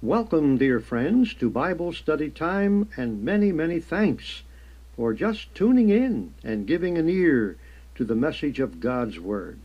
Welcome, 0.00 0.58
dear 0.58 0.78
friends, 0.78 1.34
to 1.34 1.50
Bible 1.50 1.92
study 1.92 2.30
time, 2.30 2.88
and 2.96 3.24
many, 3.24 3.50
many 3.50 3.80
thanks 3.80 4.44
for 4.94 5.12
just 5.12 5.52
tuning 5.56 5.88
in 5.88 6.34
and 6.44 6.68
giving 6.68 6.96
an 6.96 7.08
ear 7.08 7.56
to 7.96 8.04
the 8.04 8.14
message 8.14 8.60
of 8.60 8.78
God's 8.78 9.18
Word. 9.18 9.58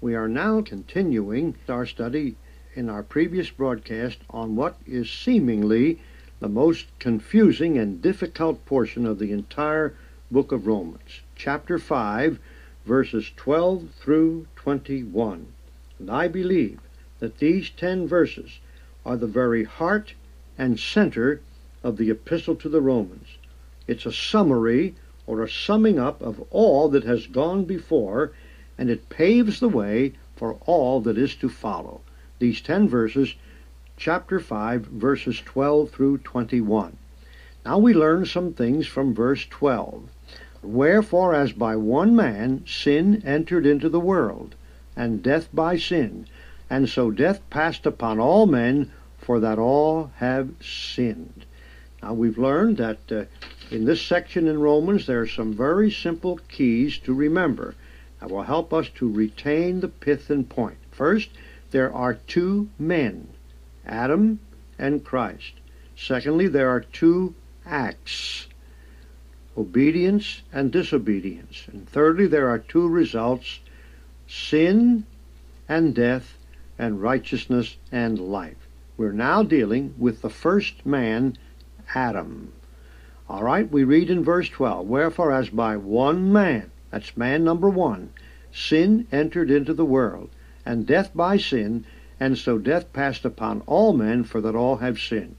We 0.00 0.14
are 0.14 0.26
now 0.26 0.62
continuing 0.62 1.54
our 1.68 1.84
study 1.84 2.36
in 2.74 2.88
our 2.88 3.02
previous 3.02 3.50
broadcast 3.50 4.20
on 4.30 4.56
what 4.56 4.78
is 4.86 5.10
seemingly 5.10 6.00
the 6.40 6.48
most 6.48 6.86
confusing 6.98 7.76
and 7.76 8.00
difficult 8.00 8.64
portion 8.64 9.04
of 9.04 9.18
the 9.18 9.32
entire 9.32 9.94
book 10.30 10.50
of 10.50 10.66
Romans, 10.66 11.20
chapter 11.36 11.78
5, 11.78 12.38
verses 12.86 13.30
12 13.36 13.90
through 14.00 14.46
21. 14.56 15.52
And 15.98 16.10
I 16.10 16.26
believe 16.26 16.80
that 17.18 17.36
these 17.36 17.68
10 17.68 18.08
verses 18.08 18.60
are 19.08 19.16
the 19.16 19.26
very 19.26 19.64
heart 19.64 20.12
and 20.58 20.78
center 20.78 21.40
of 21.82 21.96
the 21.96 22.10
epistle 22.10 22.54
to 22.54 22.68
the 22.68 22.82
Romans. 22.82 23.38
It's 23.86 24.04
a 24.04 24.12
summary 24.12 24.96
or 25.26 25.42
a 25.42 25.48
summing 25.48 25.98
up 25.98 26.20
of 26.20 26.44
all 26.50 26.90
that 26.90 27.04
has 27.04 27.26
gone 27.26 27.64
before, 27.64 28.32
and 28.76 28.90
it 28.90 29.08
paves 29.08 29.60
the 29.60 29.68
way 29.70 30.12
for 30.36 30.58
all 30.66 31.00
that 31.00 31.16
is 31.16 31.34
to 31.36 31.48
follow. 31.48 32.02
These 32.38 32.60
10 32.60 32.86
verses, 32.86 33.34
chapter 33.96 34.38
5, 34.38 34.82
verses 34.82 35.40
12 35.40 35.88
through 35.88 36.18
21. 36.18 36.98
Now 37.64 37.78
we 37.78 37.94
learn 37.94 38.26
some 38.26 38.52
things 38.52 38.86
from 38.86 39.14
verse 39.14 39.46
12. 39.46 40.02
Wherefore, 40.62 41.34
as 41.34 41.52
by 41.52 41.76
one 41.76 42.14
man 42.14 42.62
sin 42.66 43.22
entered 43.24 43.64
into 43.64 43.88
the 43.88 44.00
world, 44.00 44.54
and 44.94 45.22
death 45.22 45.48
by 45.54 45.78
sin, 45.78 46.26
and 46.68 46.90
so 46.90 47.10
death 47.10 47.40
passed 47.48 47.86
upon 47.86 48.20
all 48.20 48.46
men, 48.46 48.90
for 49.28 49.40
that 49.40 49.58
all 49.58 50.10
have 50.16 50.48
sinned. 50.62 51.44
Now 52.02 52.14
we've 52.14 52.38
learned 52.38 52.78
that 52.78 53.12
uh, 53.12 53.24
in 53.70 53.84
this 53.84 54.00
section 54.00 54.48
in 54.48 54.58
Romans 54.58 55.06
there 55.06 55.20
are 55.20 55.28
some 55.28 55.52
very 55.52 55.90
simple 55.90 56.40
keys 56.48 56.96
to 57.00 57.12
remember 57.12 57.74
that 58.18 58.30
will 58.30 58.44
help 58.44 58.72
us 58.72 58.88
to 58.94 59.12
retain 59.12 59.80
the 59.80 59.88
pith 59.88 60.30
and 60.30 60.48
point. 60.48 60.78
First, 60.92 61.28
there 61.72 61.92
are 61.92 62.14
two 62.14 62.70
men, 62.78 63.28
Adam 63.84 64.40
and 64.78 65.04
Christ. 65.04 65.52
Secondly, 65.94 66.48
there 66.48 66.70
are 66.70 66.80
two 66.80 67.34
acts, 67.66 68.46
obedience 69.58 70.40
and 70.54 70.72
disobedience. 70.72 71.64
And 71.70 71.86
thirdly, 71.86 72.28
there 72.28 72.48
are 72.48 72.60
two 72.60 72.88
results, 72.88 73.60
sin 74.26 75.04
and 75.68 75.94
death, 75.94 76.38
and 76.78 77.02
righteousness 77.02 77.76
and 77.92 78.18
life. 78.18 78.67
We're 78.98 79.12
now 79.12 79.44
dealing 79.44 79.94
with 79.96 80.22
the 80.22 80.28
first 80.28 80.84
man, 80.84 81.38
Adam. 81.94 82.52
All 83.28 83.44
right, 83.44 83.70
we 83.70 83.84
read 83.84 84.10
in 84.10 84.24
verse 84.24 84.48
12, 84.48 84.88
Wherefore, 84.88 85.30
as 85.30 85.50
by 85.50 85.76
one 85.76 86.32
man, 86.32 86.72
that's 86.90 87.16
man 87.16 87.44
number 87.44 87.70
one, 87.70 88.10
sin 88.50 89.06
entered 89.12 89.52
into 89.52 89.72
the 89.72 89.84
world, 89.84 90.30
and 90.66 90.84
death 90.84 91.12
by 91.14 91.36
sin, 91.36 91.84
and 92.18 92.36
so 92.36 92.58
death 92.58 92.92
passed 92.92 93.24
upon 93.24 93.62
all 93.66 93.92
men, 93.92 94.24
for 94.24 94.40
that 94.40 94.56
all 94.56 94.78
have 94.78 94.98
sinned. 94.98 95.36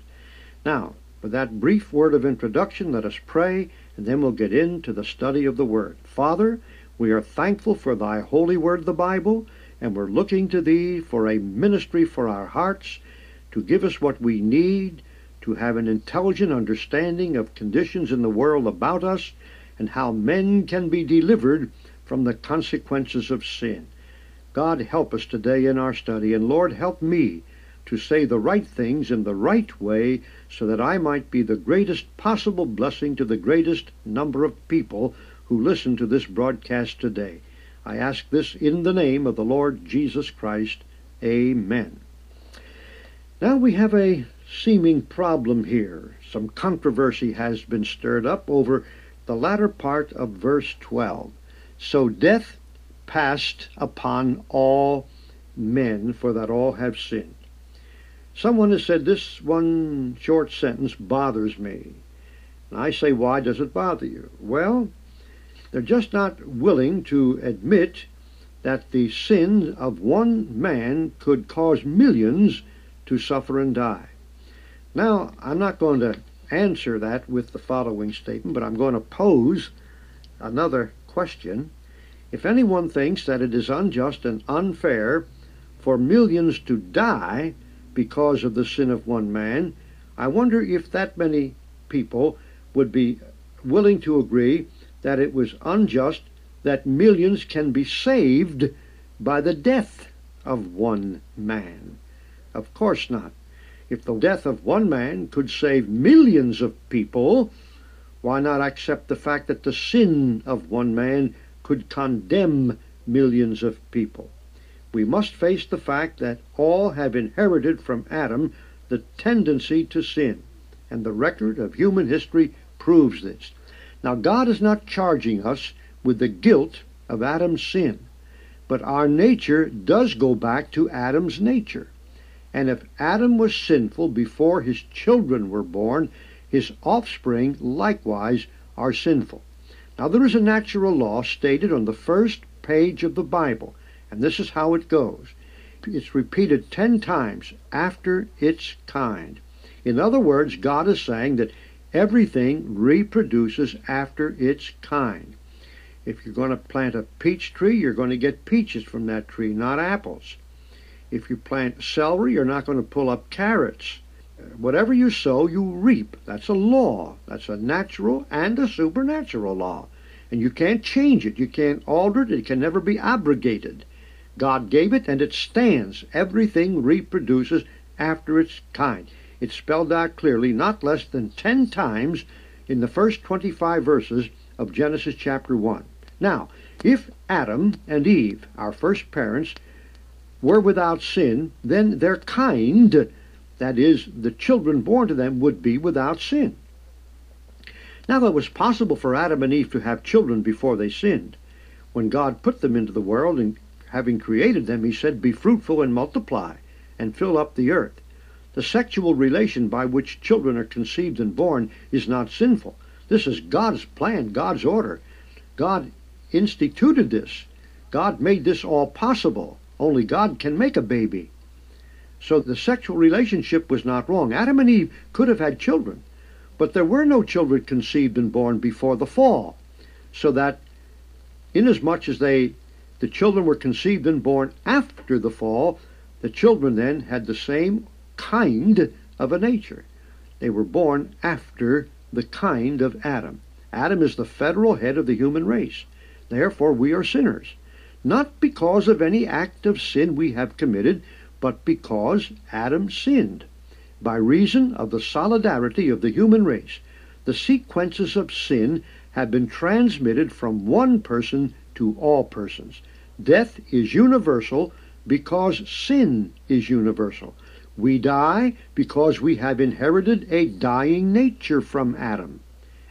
Now, 0.65 0.95
with 1.21 1.33
that 1.33 1.59
brief 1.59 1.91
word 1.91 2.13
of 2.13 2.23
introduction, 2.23 2.93
let 2.93 3.03
us 3.03 3.19
pray, 3.25 3.67
and 3.97 4.05
then 4.05 4.21
we'll 4.21 4.31
get 4.31 4.53
into 4.53 4.93
the 4.93 5.03
study 5.03 5.43
of 5.43 5.57
the 5.57 5.65
Word. 5.65 5.97
Father, 6.05 6.61
we 6.97 7.11
are 7.11 7.19
thankful 7.21 7.75
for 7.75 7.93
thy 7.93 8.21
holy 8.21 8.55
word, 8.55 8.85
the 8.85 8.93
Bible, 8.93 9.47
and 9.81 9.97
we're 9.97 10.07
looking 10.07 10.47
to 10.47 10.61
thee 10.61 11.01
for 11.01 11.27
a 11.27 11.39
ministry 11.39 12.05
for 12.05 12.29
our 12.29 12.45
hearts, 12.45 12.99
to 13.51 13.61
give 13.61 13.83
us 13.83 13.99
what 13.99 14.21
we 14.21 14.41
need, 14.41 15.01
to 15.41 15.55
have 15.55 15.77
an 15.77 15.87
intelligent 15.87 16.51
understanding 16.51 17.35
of 17.35 17.55
conditions 17.55 18.11
in 18.11 18.21
the 18.21 18.29
world 18.29 18.67
about 18.67 19.03
us, 19.03 19.33
and 19.77 19.89
how 19.89 20.11
men 20.11 20.67
can 20.67 20.89
be 20.89 21.03
delivered 21.03 21.71
from 22.05 22.23
the 22.23 22.33
consequences 22.33 23.31
of 23.31 23.45
sin. 23.45 23.87
God, 24.53 24.81
help 24.81 25.13
us 25.13 25.25
today 25.25 25.65
in 25.65 25.77
our 25.77 25.93
study, 25.93 26.33
and 26.33 26.49
Lord, 26.49 26.73
help 26.73 27.01
me 27.01 27.43
to 27.85 27.97
say 27.97 28.25
the 28.25 28.39
right 28.39 28.67
things 28.67 29.09
in 29.09 29.23
the 29.23 29.33
right 29.33 29.81
way 29.81 30.21
so 30.49 30.67
that 30.67 30.81
I 30.81 30.97
might 30.97 31.31
be 31.31 31.41
the 31.41 31.55
greatest 31.55 32.15
possible 32.17 32.65
blessing 32.65 33.15
to 33.15 33.25
the 33.25 33.37
greatest 33.37 33.91
number 34.05 34.43
of 34.43 34.67
people 34.67 35.15
who 35.45 35.61
listen 35.61 35.97
to 35.97 36.05
this 36.05 36.25
broadcast 36.25 36.99
today. 36.99 37.41
I 37.85 37.97
ask 37.97 38.29
this 38.29 38.53
in 38.53 38.83
the 38.83 38.93
name 38.93 39.25
of 39.25 39.35
the 39.35 39.45
Lord 39.45 39.85
Jesus 39.85 40.29
Christ. 40.29 40.83
Amen. 41.23 41.99
Now 43.41 43.55
we 43.55 43.71
have 43.75 43.93
a 43.93 44.25
seeming 44.51 45.01
problem 45.01 45.63
here. 45.63 46.17
Some 46.29 46.49
controversy 46.49 47.31
has 47.31 47.63
been 47.63 47.85
stirred 47.85 48.25
up 48.25 48.49
over 48.49 48.83
the 49.27 49.35
latter 49.35 49.69
part 49.69 50.11
of 50.11 50.31
verse 50.31 50.75
12. 50.81 51.31
So 51.77 52.09
death 52.09 52.57
passed 53.05 53.69
upon 53.77 54.43
all 54.49 55.07
men, 55.55 56.11
for 56.11 56.33
that 56.33 56.49
all 56.49 56.73
have 56.73 56.99
sinned. 56.99 57.35
Someone 58.35 58.71
has 58.71 58.85
said 58.85 59.05
this 59.05 59.41
one 59.41 60.17
short 60.19 60.51
sentence 60.51 60.93
bothers 60.95 61.57
me. 61.57 61.93
And 62.69 62.77
I 62.77 62.91
say, 62.91 63.13
why 63.13 63.39
does 63.39 63.61
it 63.61 63.73
bother 63.73 64.05
you? 64.05 64.29
Well, 64.41 64.89
they're 65.71 65.81
just 65.81 66.11
not 66.11 66.45
willing 66.45 67.05
to 67.05 67.39
admit 67.41 68.05
that 68.63 68.91
the 68.91 69.09
sin 69.09 69.75
of 69.75 70.01
one 70.01 70.59
man 70.59 71.13
could 71.19 71.47
cause 71.47 71.85
millions 71.85 72.63
to 73.09 73.17
suffer 73.17 73.59
and 73.59 73.73
die. 73.73 74.07
Now, 74.93 75.31
I'm 75.39 75.57
not 75.57 75.79
going 75.79 75.99
to 76.01 76.19
answer 76.51 76.99
that 76.99 77.27
with 77.27 77.53
the 77.53 77.57
following 77.57 78.13
statement, 78.13 78.53
but 78.53 78.61
I'm 78.61 78.75
going 78.75 78.93
to 78.93 78.99
pose 78.99 79.71
another 80.39 80.93
question. 81.07 81.71
If 82.31 82.45
anyone 82.45 82.87
thinks 82.87 83.25
that 83.25 83.41
it 83.41 83.51
is 83.55 83.67
unjust 83.67 84.25
and 84.25 84.43
unfair 84.47 85.25
for 85.79 85.97
millions 85.97 86.59
to 86.59 86.77
die 86.77 87.55
because 87.95 88.43
of 88.43 88.53
the 88.53 88.63
sin 88.63 88.91
of 88.91 89.07
one 89.07 89.33
man, 89.33 89.73
I 90.15 90.27
wonder 90.27 90.61
if 90.61 90.91
that 90.91 91.17
many 91.17 91.55
people 91.87 92.37
would 92.75 92.91
be 92.91 93.19
willing 93.65 94.01
to 94.01 94.19
agree 94.19 94.67
that 95.01 95.17
it 95.17 95.33
was 95.33 95.55
unjust 95.63 96.21
that 96.61 96.85
millions 96.85 97.43
can 97.43 97.71
be 97.71 97.83
saved 97.83 98.69
by 99.19 99.41
the 99.41 99.55
death 99.55 100.11
of 100.45 100.75
one 100.75 101.23
man. 101.35 101.97
Of 102.53 102.73
course 102.73 103.11
not. 103.11 103.31
If 103.89 104.03
the 104.03 104.15
death 104.15 104.45
of 104.45 104.65
one 104.65 104.89
man 104.89 105.27
could 105.27 105.51
save 105.51 105.87
millions 105.87 106.61
of 106.61 106.89
people, 106.89 107.51
why 108.21 108.39
not 108.39 108.59
accept 108.59 109.07
the 109.07 109.15
fact 109.15 109.47
that 109.47 109.63
the 109.63 109.71
sin 109.71 110.41
of 110.45 110.71
one 110.71 110.95
man 110.95 111.35
could 111.63 111.89
condemn 111.89 112.79
millions 113.05 113.61
of 113.61 113.79
people? 113.91 114.31
We 114.91 115.05
must 115.05 115.35
face 115.35 115.65
the 115.65 115.77
fact 115.77 116.19
that 116.19 116.39
all 116.57 116.91
have 116.91 117.15
inherited 117.15 117.81
from 117.81 118.05
Adam 118.09 118.53
the 118.87 119.03
tendency 119.17 119.85
to 119.85 120.01
sin, 120.01 120.41
and 120.89 121.03
the 121.03 121.11
record 121.11 121.59
of 121.59 121.75
human 121.75 122.07
history 122.07 122.55
proves 122.79 123.21
this. 123.21 123.51
Now, 124.03 124.15
God 124.15 124.47
is 124.47 124.59
not 124.61 124.87
charging 124.87 125.43
us 125.45 125.73
with 126.03 126.17
the 126.17 126.27
guilt 126.27 126.81
of 127.07 127.21
Adam's 127.21 127.61
sin, 127.61 127.99
but 128.67 128.81
our 128.81 129.07
nature 129.07 129.65
does 129.67 130.15
go 130.15 130.33
back 130.33 130.71
to 130.71 130.89
Adam's 130.89 131.39
nature. 131.39 131.89
And 132.53 132.69
if 132.69 132.83
Adam 132.97 133.37
was 133.37 133.55
sinful 133.55 134.09
before 134.09 134.61
his 134.61 134.81
children 134.81 135.49
were 135.49 135.63
born, 135.63 136.09
his 136.47 136.71
offspring 136.81 137.55
likewise 137.59 138.47
are 138.75 138.91
sinful. 138.91 139.43
Now 139.99 140.07
there 140.07 140.25
is 140.25 140.33
a 140.33 140.39
natural 140.39 140.95
law 140.95 141.21
stated 141.21 141.71
on 141.71 141.85
the 141.85 141.93
first 141.93 142.41
page 142.61 143.03
of 143.03 143.15
the 143.15 143.23
Bible, 143.23 143.75
and 144.09 144.21
this 144.21 144.39
is 144.39 144.49
how 144.51 144.73
it 144.73 144.87
goes. 144.87 145.27
It's 145.85 146.15
repeated 146.15 146.71
ten 146.71 146.99
times 146.99 147.53
after 147.71 148.27
its 148.39 148.75
kind. 148.85 149.39
In 149.85 149.99
other 149.99 150.19
words, 150.19 150.55
God 150.55 150.87
is 150.87 151.01
saying 151.01 151.35
that 151.37 151.51
everything 151.93 152.75
reproduces 152.75 153.75
after 153.87 154.35
its 154.39 154.71
kind. 154.81 155.35
If 156.05 156.25
you're 156.25 156.33
going 156.33 156.49
to 156.49 156.57
plant 156.57 156.95
a 156.95 157.03
peach 157.19 157.53
tree, 157.53 157.77
you're 157.77 157.93
going 157.93 158.09
to 158.09 158.17
get 158.17 158.45
peaches 158.45 158.83
from 158.83 159.05
that 159.05 159.27
tree, 159.27 159.53
not 159.53 159.79
apples. 159.79 160.35
If 161.11 161.29
you 161.29 161.37
plant 161.37 161.83
celery, 161.83 162.33
you're 162.33 162.45
not 162.45 162.65
going 162.65 162.77
to 162.77 162.83
pull 162.83 163.09
up 163.09 163.29
carrots. 163.29 163.99
Whatever 164.57 164.93
you 164.93 165.09
sow, 165.09 165.47
you 165.47 165.63
reap. 165.63 166.15
That's 166.25 166.47
a 166.47 166.53
law. 166.53 167.15
That's 167.25 167.49
a 167.49 167.57
natural 167.57 168.25
and 168.29 168.57
a 168.59 168.67
supernatural 168.67 169.55
law. 169.55 169.87
And 170.31 170.39
you 170.39 170.49
can't 170.49 170.83
change 170.83 171.25
it. 171.25 171.39
You 171.39 171.47
can't 171.47 171.83
alter 171.87 172.21
it. 172.21 172.31
It 172.31 172.45
can 172.45 172.59
never 172.59 172.79
be 172.79 172.99
abrogated. 172.99 173.85
God 174.37 174.69
gave 174.69 174.93
it 174.93 175.07
and 175.07 175.21
it 175.21 175.33
stands. 175.33 176.05
Everything 176.13 176.83
reproduces 176.83 177.63
after 177.97 178.39
its 178.39 178.61
kind. 178.71 179.09
It's 179.41 179.55
spelled 179.55 179.91
out 179.91 180.15
clearly 180.15 180.53
not 180.53 180.83
less 180.83 181.05
than 181.05 181.29
10 181.29 181.67
times 181.67 182.23
in 182.67 182.81
the 182.81 182.87
first 182.87 183.23
25 183.23 183.83
verses 183.83 184.29
of 184.57 184.71
Genesis 184.71 185.15
chapter 185.15 185.57
1. 185.57 185.83
Now, 186.19 186.49
if 186.83 187.09
Adam 187.27 187.75
and 187.87 188.05
Eve, 188.05 188.47
our 188.57 188.71
first 188.71 189.11
parents, 189.11 189.55
were 190.41 190.59
without 190.59 191.01
sin, 191.01 191.51
then 191.63 191.99
their 191.99 192.17
kind 192.17 193.11
that 193.59 193.77
is, 193.77 194.07
the 194.17 194.31
children 194.31 194.81
born 194.81 195.07
to 195.09 195.13
them, 195.13 195.39
would 195.39 195.61
be 195.61 195.77
without 195.77 196.21
sin. 196.21 196.55
Now, 198.07 198.25
it 198.25 198.33
was 198.33 198.49
possible 198.49 198.95
for 198.95 199.13
Adam 199.13 199.43
and 199.43 199.53
Eve 199.53 199.69
to 199.71 199.81
have 199.81 200.01
children 200.01 200.41
before 200.41 200.75
they 200.75 200.89
sinned. 200.89 201.37
When 201.93 202.09
God 202.09 202.41
put 202.41 202.61
them 202.61 202.75
into 202.75 202.91
the 202.91 203.01
world 203.01 203.39
and 203.39 203.57
having 203.89 204.17
created 204.17 204.65
them, 204.65 204.83
he 204.83 204.93
said, 204.93 205.21
Be 205.21 205.31
fruitful 205.31 205.81
and 205.81 205.93
multiply, 205.93 206.55
and 206.97 207.15
fill 207.15 207.37
up 207.37 207.55
the 207.55 207.71
earth. 207.71 208.01
The 208.53 208.63
sexual 208.63 209.13
relation 209.13 209.67
by 209.67 209.85
which 209.85 210.21
children 210.21 210.57
are 210.57 210.63
conceived 210.63 211.19
and 211.19 211.35
born 211.35 211.69
is 211.91 212.07
not 212.07 212.31
sinful. 212.31 212.75
This 213.09 213.27
is 213.27 213.41
God's 213.41 213.85
plan, 213.85 214.29
God's 214.29 214.65
order. 214.65 215.01
God 215.55 215.91
instituted 216.31 217.09
this. 217.09 217.45
God 217.91 218.21
made 218.21 218.45
this 218.45 218.63
all 218.63 218.87
possible. 218.87 219.58
Only 219.79 220.03
God 220.03 220.39
can 220.39 220.57
make 220.57 220.75
a 220.75 220.81
baby. 220.81 221.31
So 222.19 222.39
the 222.39 222.55
sexual 222.55 222.97
relationship 222.97 223.71
was 223.71 223.85
not 223.85 224.09
wrong. 224.09 224.33
Adam 224.33 224.59
and 224.59 224.69
Eve 224.69 224.93
could 225.13 225.29
have 225.29 225.39
had 225.39 225.57
children, 225.57 226.03
but 226.57 226.73
there 226.73 226.83
were 226.83 227.05
no 227.05 227.23
children 227.23 227.63
conceived 227.63 228.17
and 228.17 228.31
born 228.31 228.57
before 228.59 228.97
the 228.97 229.05
fall. 229.05 229.55
So 230.11 230.31
that 230.33 230.59
inasmuch 231.53 232.09
as 232.09 232.19
they 232.19 232.53
the 232.99 233.07
children 233.07 233.45
were 233.45 233.55
conceived 233.55 234.05
and 234.05 234.21
born 234.21 234.51
after 234.65 235.17
the 235.17 235.29
fall, 235.29 235.79
the 236.21 236.29
children 236.29 236.75
then 236.75 237.01
had 237.01 237.25
the 237.25 237.35
same 237.35 237.87
kind 238.17 238.93
of 239.17 239.31
a 239.31 239.39
nature. 239.39 239.85
They 240.39 240.49
were 240.49 240.65
born 240.65 241.15
after 241.23 241.87
the 242.11 242.23
kind 242.23 242.81
of 242.81 243.05
Adam. 243.05 243.39
Adam 243.71 244.01
is 244.01 244.17
the 244.17 244.25
federal 244.25 244.75
head 244.75 244.97
of 244.97 245.05
the 245.05 245.15
human 245.15 245.45
race. 245.45 245.85
Therefore, 246.27 246.73
we 246.73 246.91
are 246.91 247.03
sinners, 247.03 247.53
not 248.03 248.39
because 248.39 248.87
of 248.87 249.01
any 249.01 249.27
act 249.27 249.65
of 249.65 249.81
sin 249.81 250.15
we 250.15 250.31
have 250.31 250.57
committed, 250.57 251.01
but 251.39 251.65
because 251.65 252.31
Adam 252.51 252.89
sinned. 252.89 253.45
By 254.01 254.15
reason 254.15 254.73
of 254.75 254.89
the 254.89 255.01
solidarity 255.01 255.89
of 255.89 256.01
the 256.01 256.11
human 256.11 256.45
race, 256.45 256.79
the 257.25 257.33
sequences 257.33 258.15
of 258.15 258.31
sin 258.31 258.83
have 259.11 259.29
been 259.29 259.47
transmitted 259.47 260.31
from 260.31 260.65
one 260.65 261.01
person 261.01 261.53
to 261.75 261.95
all 261.99 262.23
persons. 262.23 262.81
Death 263.21 263.59
is 263.71 263.93
universal 263.93 264.71
because 265.05 265.69
sin 265.69 266.31
is 266.47 266.69
universal. 266.69 267.35
We 267.77 267.99
die 267.99 268.55
because 268.75 269.19
we 269.19 269.35
have 269.37 269.59
inherited 269.59 270.27
a 270.31 270.45
dying 270.45 271.11
nature 271.11 271.61
from 271.61 271.95
Adam. 271.95 272.39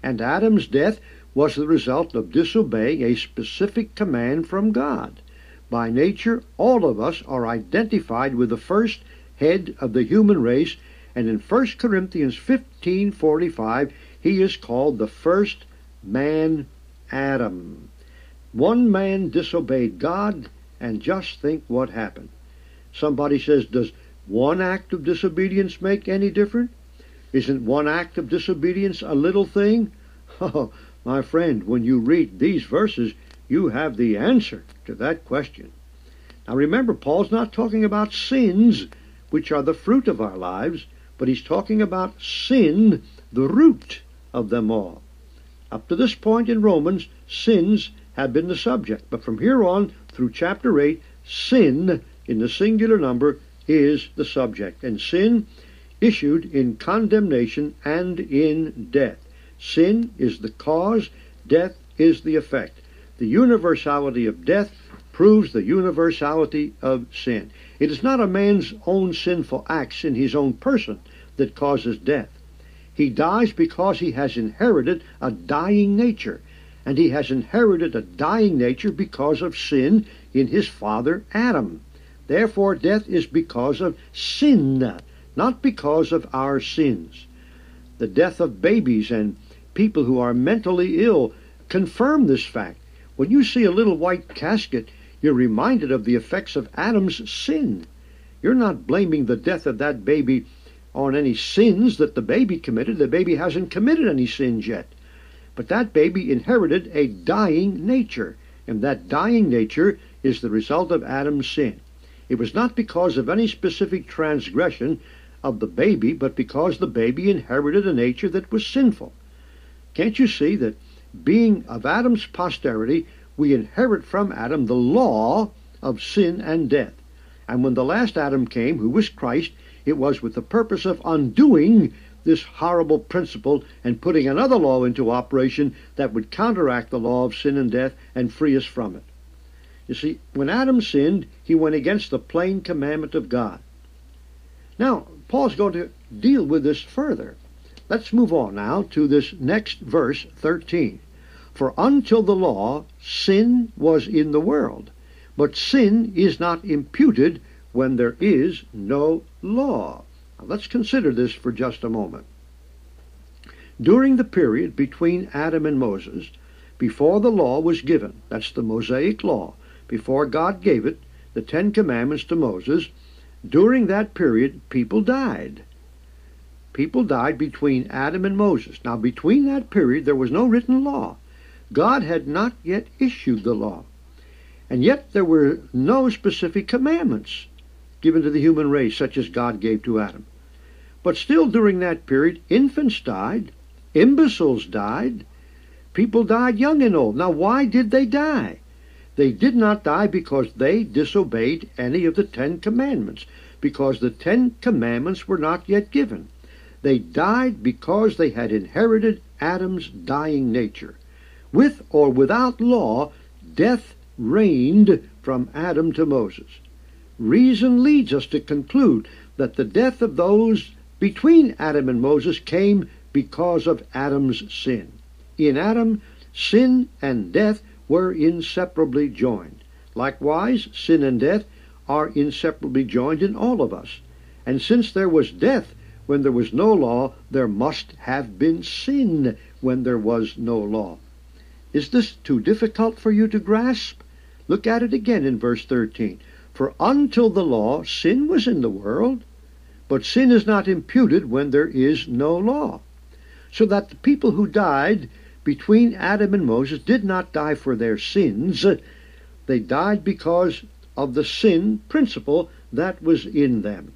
And 0.03 0.21
Adam's 0.21 0.67
death 0.67 1.01
was 1.35 1.55
the 1.55 1.67
result 1.67 2.15
of 2.15 2.33
disobeying 2.33 3.03
a 3.03 3.15
specific 3.15 3.95
command 3.95 4.47
from 4.47 4.73
God. 4.73 5.21
By 5.71 5.91
nature, 5.91 6.43
all 6.57 6.85
of 6.85 7.01
us 7.01 7.23
are 7.27 7.47
identified 7.47 8.35
with 8.35 8.49
the 8.49 8.57
first 8.57 9.03
head 9.37 9.75
of 9.81 9.93
the 9.93 10.03
human 10.03 10.43
race, 10.43 10.77
and 11.15 11.29
in 11.29 11.39
1 11.39 11.79
Corinthians 11.79 12.37
15:45, 12.37 13.93
he 14.21 14.43
is 14.43 14.57
called 14.57 14.99
the 14.99 15.07
first 15.07 15.67
man 16.03 16.67
Adam. 17.13 17.89
One 18.53 18.91
man 18.91 19.31
disobeyed 19.31 19.99
God, 19.99 20.49
and 20.81 21.01
just 21.01 21.41
think 21.41 21.65
what 21.69 21.91
happened. 21.91 22.31
Somebody 22.93 23.39
says, 23.39 23.67
Does 23.67 23.93
one 24.27 24.61
act 24.61 24.93
of 24.93 25.05
disobedience 25.05 25.83
make 25.83 26.09
any 26.09 26.31
difference? 26.31 26.71
Isn't 27.33 27.67
one 27.67 27.87
act 27.87 28.17
of 28.17 28.29
disobedience 28.29 29.03
a 29.03 29.15
little 29.15 29.45
thing? 29.45 29.93
Oh, 30.41 30.73
my 31.05 31.23
friend, 31.23 31.65
when 31.65 31.83
you 31.83 31.99
read 31.99 32.39
these 32.39 32.63
verses, 32.63 33.15
you 33.49 33.69
have 33.69 33.97
the 33.97 34.17
answer 34.17 34.63
to 34.85 34.95
that 34.97 35.25
question. 35.25 35.73
Now 36.47 36.55
remember, 36.55 36.95
Paul's 36.95 37.33
not 37.33 37.53
talking 37.53 37.85
about 37.85 38.13
sins, 38.13 38.87
which 39.31 39.51
are 39.51 39.63
the 39.63 39.75
fruit 39.75 40.07
of 40.07 40.21
our 40.21 40.37
lives, 40.37 40.87
but 41.17 41.27
he's 41.29 41.43
talking 41.43 41.83
about 41.83 42.23
sin, 42.23 43.03
the 43.33 43.49
root 43.49 44.03
of 44.33 44.49
them 44.49 44.71
all. 44.71 45.03
Up 45.73 45.89
to 45.89 45.97
this 45.97 46.15
point 46.15 46.49
in 46.49 46.63
Romans, 46.63 47.09
sins 47.27 47.91
have 48.15 48.33
been 48.33 48.49
the 48.49 48.57
subject, 48.57 49.05
but 49.11 49.23
from 49.23 49.39
here 49.39 49.65
on 49.65 49.93
through 50.09 50.31
chapter 50.31 50.81
8, 50.81 51.03
sin 51.25 52.03
in 52.27 52.39
the 52.39 52.49
singular 52.49 52.99
number 52.99 53.39
is 53.67 54.09
the 54.17 54.25
subject, 54.25 54.83
and 54.83 55.01
sin 55.01 55.47
issued 56.01 56.45
in 56.55 56.77
condemnation 56.77 57.75
and 57.85 58.21
in 58.21 58.89
death. 58.91 59.19
Sin 59.59 60.11
is 60.19 60.39
the 60.39 60.51
cause, 60.51 61.11
death 61.47 61.77
is 61.97 62.21
the 62.21 62.37
effect. 62.37 62.79
The 63.19 63.27
universality 63.27 64.27
of 64.27 64.45
death 64.45 64.71
proves 65.13 65.53
the 65.53 65.65
universality 65.65 66.73
of 66.81 67.07
sin. 67.13 67.51
It 67.81 67.91
is 67.91 68.05
not 68.05 68.21
a 68.21 68.27
man's 68.29 68.73
own 68.87 69.13
sinful 69.13 69.67
acts 69.69 70.05
in 70.05 70.15
his 70.15 70.35
own 70.35 70.53
person 70.53 71.01
that 71.37 71.57
causes 71.57 71.99
death. 71.99 72.29
He 72.95 73.11
dies 73.11 73.53
because 73.53 73.99
he 73.99 74.13
has 74.13 74.37
inherited 74.37 75.03
a 75.21 75.33
dying 75.33 75.97
nature, 75.97 76.41
and 76.87 76.99
he 76.99 77.11
has 77.11 77.31
inherited 77.31 77.97
a 77.97 78.03
dying 78.03 78.59
nature 78.59 78.93
because 78.93 79.43
of 79.43 79.59
sin 79.59 80.07
in 80.33 80.47
his 80.47 80.69
father 80.69 81.25
Adam. 81.33 81.81
Therefore, 82.29 82.75
death 82.75 83.09
is 83.09 83.27
because 83.27 83.81
of 83.81 83.97
sin, 84.13 84.99
not 85.39 85.63
because 85.63 86.11
of 86.11 86.27
our 86.35 86.59
sins. 86.59 87.29
The 87.99 88.09
death 88.09 88.41
of 88.41 88.61
babies 88.61 89.13
and 89.13 89.37
people 89.73 90.03
who 90.03 90.19
are 90.19 90.35
mentally 90.35 91.05
ill 91.05 91.33
confirm 91.69 92.27
this 92.27 92.45
fact. 92.45 92.81
When 93.15 93.31
you 93.31 93.45
see 93.45 93.63
a 93.63 93.71
little 93.71 93.97
white 93.97 94.35
casket, 94.35 94.89
you're 95.23 95.33
reminded 95.33 95.93
of 95.93 96.05
the 96.05 96.17
effects 96.17 96.57
of 96.57 96.69
Adam's 96.75 97.31
sin. 97.31 97.87
You're 98.43 98.55
not 98.55 98.89
blaming 98.89 99.27
the 99.27 99.37
death 99.37 99.65
of 99.65 99.79
that 99.79 100.05
baby 100.05 100.45
on 100.93 101.15
any 101.15 101.35
sins 101.35 101.99
that 101.99 102.17
the 102.17 102.23
baby 102.23 102.59
committed. 102.59 102.99
The 102.99 103.07
baby 103.07 103.37
hasn't 103.37 103.71
committed 103.71 104.09
any 104.09 104.27
sins 104.27 104.67
yet. 104.67 104.87
But 105.55 105.69
that 105.69 105.93
baby 105.93 106.33
inherited 106.33 106.91
a 106.93 107.07
dying 107.07 107.87
nature, 107.87 108.37
and 108.67 108.83
that 108.83 109.09
dying 109.09 109.49
nature 109.49 110.01
is 110.25 110.41
the 110.41 110.51
result 110.51 110.91
of 110.91 111.05
Adam's 111.05 111.49
sin. 111.49 111.81
It 112.29 112.39
was 112.39 112.55
not 112.55 112.75
because 112.75 113.17
of 113.17 113.29
any 113.29 113.47
specific 113.47 114.09
transgression 114.09 115.01
of 115.49 115.61
the 115.61 115.67
baby, 115.67 116.13
but 116.13 116.37
because 116.37 116.79
the 116.79 116.87
baby 116.87 117.31
inherited 117.31 117.87
a 117.87 117.93
nature 117.93 118.29
that 118.29 118.53
was 118.53 118.67
sinful. 118.67 119.13
Can't 119.95 120.19
you 120.19 120.27
see 120.27 120.57
that 120.57 120.79
being 121.25 121.65
of 121.67 121.87
Adam's 121.87 122.27
posterity, 122.27 123.07
we 123.37 123.55
inherit 123.55 124.05
from 124.05 124.31
Adam 124.33 124.67
the 124.67 124.75
law 124.75 125.51
of 125.83 126.03
sin 126.03 126.41
and 126.41 126.69
death? 126.69 126.93
And 127.49 127.65
when 127.65 127.75
the 127.75 127.85
last 127.85 128.19
Adam 128.19 128.47
came, 128.47 128.79
who 128.79 128.91
was 128.91 129.09
Christ, 129.09 129.53
it 129.87 129.97
was 129.97 130.21
with 130.21 130.35
the 130.35 130.43
purpose 130.43 130.85
of 130.85 131.01
undoing 131.05 131.95
this 132.25 132.43
horrible 132.43 132.99
principle 132.99 133.65
and 133.83 134.03
putting 134.03 134.29
another 134.29 134.57
law 134.57 134.85
into 134.85 135.11
operation 135.11 135.75
that 135.97 136.13
would 136.13 136.31
counteract 136.31 136.91
the 136.91 136.99
law 136.99 137.25
of 137.25 137.35
sin 137.35 137.57
and 137.57 137.71
death 137.71 137.95
and 138.15 138.31
free 138.31 138.55
us 138.55 138.67
from 138.67 138.97
it. 138.97 139.05
You 139.87 139.95
see, 139.95 140.21
when 140.35 140.51
Adam 140.51 140.83
sinned, 140.83 141.27
he 141.43 141.55
went 141.55 141.75
against 141.75 142.11
the 142.11 142.19
plain 142.19 142.61
commandment 142.61 143.15
of 143.15 143.31
God. 143.31 143.61
Now, 144.79 145.07
Paul's 145.29 145.55
going 145.55 145.75
to 145.75 145.91
deal 146.19 146.45
with 146.45 146.65
this 146.65 146.81
further. 146.81 147.37
Let's 147.89 148.13
move 148.13 148.33
on 148.33 148.55
now 148.55 148.83
to 148.91 149.07
this 149.07 149.35
next 149.39 149.81
verse, 149.81 150.27
13. 150.37 151.01
For 151.55 151.75
until 151.77 152.23
the 152.23 152.35
law, 152.35 152.85
sin 153.01 153.73
was 153.77 154.09
in 154.09 154.33
the 154.33 154.41
world, 154.41 154.91
but 155.37 155.57
sin 155.57 156.13
is 156.15 156.41
not 156.41 156.65
imputed 156.65 157.41
when 157.73 157.97
there 157.97 158.17
is 158.21 158.65
no 158.73 159.23
law. 159.43 160.05
Now 160.39 160.47
let's 160.47 160.67
consider 160.67 161.13
this 161.13 161.33
for 161.33 161.53
just 161.53 161.85
a 161.85 161.91
moment. 161.91 162.27
During 163.81 164.17
the 164.17 164.25
period 164.25 164.75
between 164.77 165.29
Adam 165.35 165.67
and 165.67 165.79
Moses, 165.79 166.31
before 166.79 167.21
the 167.21 167.31
law 167.31 167.61
was 167.61 167.83
given, 167.83 168.23
that's 168.29 168.51
the 168.53 168.63
Mosaic 168.63 169.23
law, 169.23 169.55
before 169.89 170.27
God 170.27 170.63
gave 170.63 170.87
it, 170.87 170.99
the 171.35 171.43
Ten 171.43 171.73
Commandments 171.73 172.25
to 172.25 172.37
Moses, 172.37 172.89
during 173.47 173.87
that 173.87 174.15
period, 174.15 174.61
people 174.69 175.01
died. 175.01 175.63
People 176.73 177.05
died 177.05 177.39
between 177.39 177.87
Adam 177.91 178.25
and 178.25 178.37
Moses. 178.37 178.79
Now, 178.85 178.97
between 178.97 179.47
that 179.47 179.71
period, 179.71 180.05
there 180.05 180.15
was 180.15 180.31
no 180.31 180.47
written 180.47 180.85
law. 180.85 181.17
God 181.73 182.03
had 182.03 182.27
not 182.27 182.55
yet 182.63 182.87
issued 182.99 183.45
the 183.45 183.55
law. 183.55 183.85
And 184.71 184.85
yet 184.85 185.13
there 185.13 185.25
were 185.25 185.61
no 185.73 186.09
specific 186.09 186.69
commandments 186.69 187.47
given 188.01 188.23
to 188.23 188.31
the 188.31 188.41
human 188.41 188.71
race, 188.71 188.97
such 188.97 189.17
as 189.17 189.29
God 189.29 189.61
gave 189.61 189.83
to 189.83 190.01
Adam. 190.01 190.27
But 191.03 191.17
still, 191.17 191.47
during 191.47 191.79
that 191.81 192.07
period, 192.07 192.41
infants 192.49 193.01
died, 193.01 193.53
imbeciles 193.95 194.67
died, 194.67 195.25
people 195.95 196.25
died 196.25 196.59
young 196.59 196.83
and 196.83 196.95
old. 196.95 197.17
Now, 197.17 197.31
why 197.31 197.65
did 197.65 197.91
they 197.91 198.05
die? 198.07 198.59
They 199.19 199.33
did 199.33 199.57
not 199.57 199.83
die 199.83 200.07
because 200.07 200.53
they 200.53 200.85
disobeyed 200.85 201.71
any 201.77 202.05
of 202.05 202.15
the 202.15 202.23
Ten 202.23 202.61
Commandments, 202.61 203.27
because 203.61 203.99
the 203.99 204.11
Ten 204.11 204.55
Commandments 204.61 205.27
were 205.27 205.39
not 205.39 205.65
yet 205.69 205.91
given. 205.91 206.29
They 206.83 207.01
died 207.01 207.61
because 207.61 208.17
they 208.17 208.31
had 208.31 208.53
inherited 208.53 209.21
Adam's 209.41 209.89
dying 209.89 210.53
nature. 210.53 210.95
With 211.53 211.83
or 211.91 212.11
without 212.11 212.61
law, 212.61 213.11
death 213.57 213.97
reigned 214.17 215.11
from 215.21 215.51
Adam 215.53 215.93
to 215.95 216.07
Moses. 216.07 216.61
Reason 217.19 217.83
leads 217.83 218.13
us 218.13 218.27
to 218.27 218.39
conclude 218.39 219.09
that 219.37 219.57
the 219.57 219.65
death 219.65 220.01
of 220.01 220.15
those 220.15 220.71
between 221.01 221.57
Adam 221.59 221.89
and 221.89 222.01
Moses 222.01 222.39
came 222.39 222.89
because 223.13 223.67
of 223.67 223.83
Adam's 223.93 224.45
sin. 224.55 224.93
In 225.37 225.57
Adam, 225.57 226.03
sin 226.33 226.89
and 227.03 227.33
death 227.33 227.63
were 227.89 228.13
inseparably 228.13 229.09
joined. 229.09 229.65
Likewise, 229.95 230.69
sin 230.73 231.03
and 231.03 231.19
death 231.19 231.45
are 231.89 232.09
inseparably 232.15 232.85
joined 232.85 233.23
in 233.23 233.35
all 233.35 233.63
of 233.63 233.73
us. 233.73 234.01
And 234.45 234.61
since 234.61 234.93
there 234.93 235.09
was 235.09 235.31
death 235.33 235.75
when 236.07 236.23
there 236.23 236.33
was 236.33 236.53
no 236.53 236.73
law, 236.73 237.15
there 237.31 237.49
must 237.49 237.93
have 238.01 238.39
been 238.39 238.63
sin 238.63 239.37
when 239.61 239.83
there 239.83 239.99
was 239.99 240.39
no 240.39 240.59
law. 240.59 240.99
Is 241.73 241.91
this 241.91 242.13
too 242.13 242.41
difficult 242.41 242.99
for 242.99 243.13
you 243.13 243.29
to 243.29 243.39
grasp? 243.39 244.03
Look 244.49 244.67
at 244.67 244.83
it 244.83 244.95
again 244.95 245.25
in 245.25 245.39
verse 245.39 245.65
13. 245.65 246.19
For 246.55 246.75
until 246.81 247.29
the 247.31 247.45
law, 247.45 247.83
sin 247.83 248.27
was 248.27 248.47
in 248.47 248.63
the 248.63 248.71
world, 248.71 249.25
but 249.87 250.05
sin 250.05 250.31
is 250.31 250.47
not 250.47 250.67
imputed 250.67 251.31
when 251.31 251.51
there 251.51 251.69
is 251.69 252.09
no 252.09 252.37
law. 252.37 252.81
So 253.53 253.67
that 253.67 253.91
the 253.91 253.97
people 253.97 254.33
who 254.33 254.47
died 254.47 255.09
between 255.49 255.95
Adam 255.95 256.35
and 256.35 256.45
Moses 256.45 256.79
did 256.79 257.03
not 257.03 257.33
die 257.33 257.55
for 257.55 257.75
their 257.75 257.97
sins. 257.97 258.67
They 259.47 259.59
died 259.59 260.05
because 260.05 260.63
of 260.95 261.15
the 261.15 261.25
sin 261.25 261.81
principle 261.89 262.51
that 262.71 263.03
was 263.03 263.25
in 263.25 263.63
them. 263.63 263.93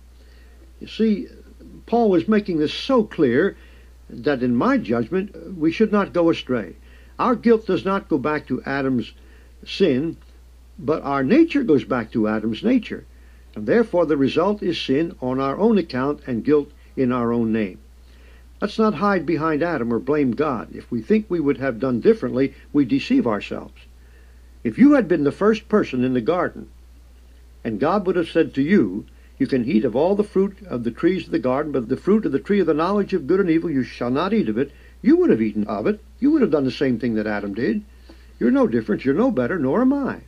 You 0.80 0.86
see, 0.86 1.26
Paul 1.84 2.08
was 2.08 2.26
making 2.26 2.56
this 2.56 2.72
so 2.72 3.04
clear 3.04 3.54
that 4.08 4.42
in 4.42 4.56
my 4.56 4.78
judgment 4.78 5.54
we 5.54 5.70
should 5.70 5.92
not 5.92 6.14
go 6.14 6.30
astray. 6.30 6.76
Our 7.18 7.36
guilt 7.36 7.66
does 7.66 7.84
not 7.84 8.08
go 8.08 8.16
back 8.16 8.46
to 8.46 8.62
Adam's 8.62 9.12
sin, 9.62 10.16
but 10.78 11.02
our 11.02 11.22
nature 11.22 11.64
goes 11.64 11.84
back 11.84 12.12
to 12.12 12.28
Adam's 12.28 12.64
nature. 12.64 13.04
And 13.54 13.66
therefore 13.66 14.06
the 14.06 14.16
result 14.16 14.62
is 14.62 14.80
sin 14.80 15.16
on 15.20 15.38
our 15.38 15.58
own 15.58 15.76
account 15.76 16.22
and 16.26 16.46
guilt 16.46 16.70
in 16.96 17.12
our 17.12 17.30
own 17.30 17.52
name. 17.52 17.81
Let's 18.62 18.78
not 18.78 18.94
hide 18.94 19.26
behind 19.26 19.60
Adam 19.60 19.92
or 19.92 19.98
blame 19.98 20.30
God. 20.30 20.68
If 20.72 20.88
we 20.88 21.02
think 21.02 21.26
we 21.28 21.40
would 21.40 21.56
have 21.56 21.80
done 21.80 21.98
differently, 21.98 22.54
we 22.72 22.84
deceive 22.84 23.26
ourselves. 23.26 23.74
If 24.62 24.78
you 24.78 24.92
had 24.92 25.08
been 25.08 25.24
the 25.24 25.32
first 25.32 25.68
person 25.68 26.04
in 26.04 26.12
the 26.14 26.20
garden, 26.20 26.68
and 27.64 27.80
God 27.80 28.06
would 28.06 28.14
have 28.14 28.28
said 28.28 28.54
to 28.54 28.62
you, 28.62 29.04
You 29.36 29.48
can 29.48 29.64
eat 29.64 29.84
of 29.84 29.96
all 29.96 30.14
the 30.14 30.22
fruit 30.22 30.58
of 30.64 30.84
the 30.84 30.92
trees 30.92 31.24
of 31.24 31.32
the 31.32 31.40
garden, 31.40 31.72
but 31.72 31.88
the 31.88 31.96
fruit 31.96 32.24
of 32.24 32.30
the 32.30 32.38
tree 32.38 32.60
of 32.60 32.68
the 32.68 32.72
knowledge 32.72 33.12
of 33.12 33.26
good 33.26 33.40
and 33.40 33.50
evil 33.50 33.68
you 33.68 33.82
shall 33.82 34.10
not 34.10 34.32
eat 34.32 34.48
of 34.48 34.56
it, 34.56 34.70
you 35.02 35.16
would 35.16 35.30
have 35.30 35.42
eaten 35.42 35.64
of 35.64 35.88
it. 35.88 35.98
You 36.20 36.30
would 36.30 36.42
have 36.42 36.52
done 36.52 36.64
the 36.64 36.70
same 36.70 37.00
thing 37.00 37.14
that 37.14 37.26
Adam 37.26 37.54
did. 37.54 37.82
You're 38.38 38.52
no 38.52 38.68
different, 38.68 39.04
you're 39.04 39.12
no 39.12 39.32
better, 39.32 39.58
nor 39.58 39.80
am 39.80 39.92
I. 39.92 40.20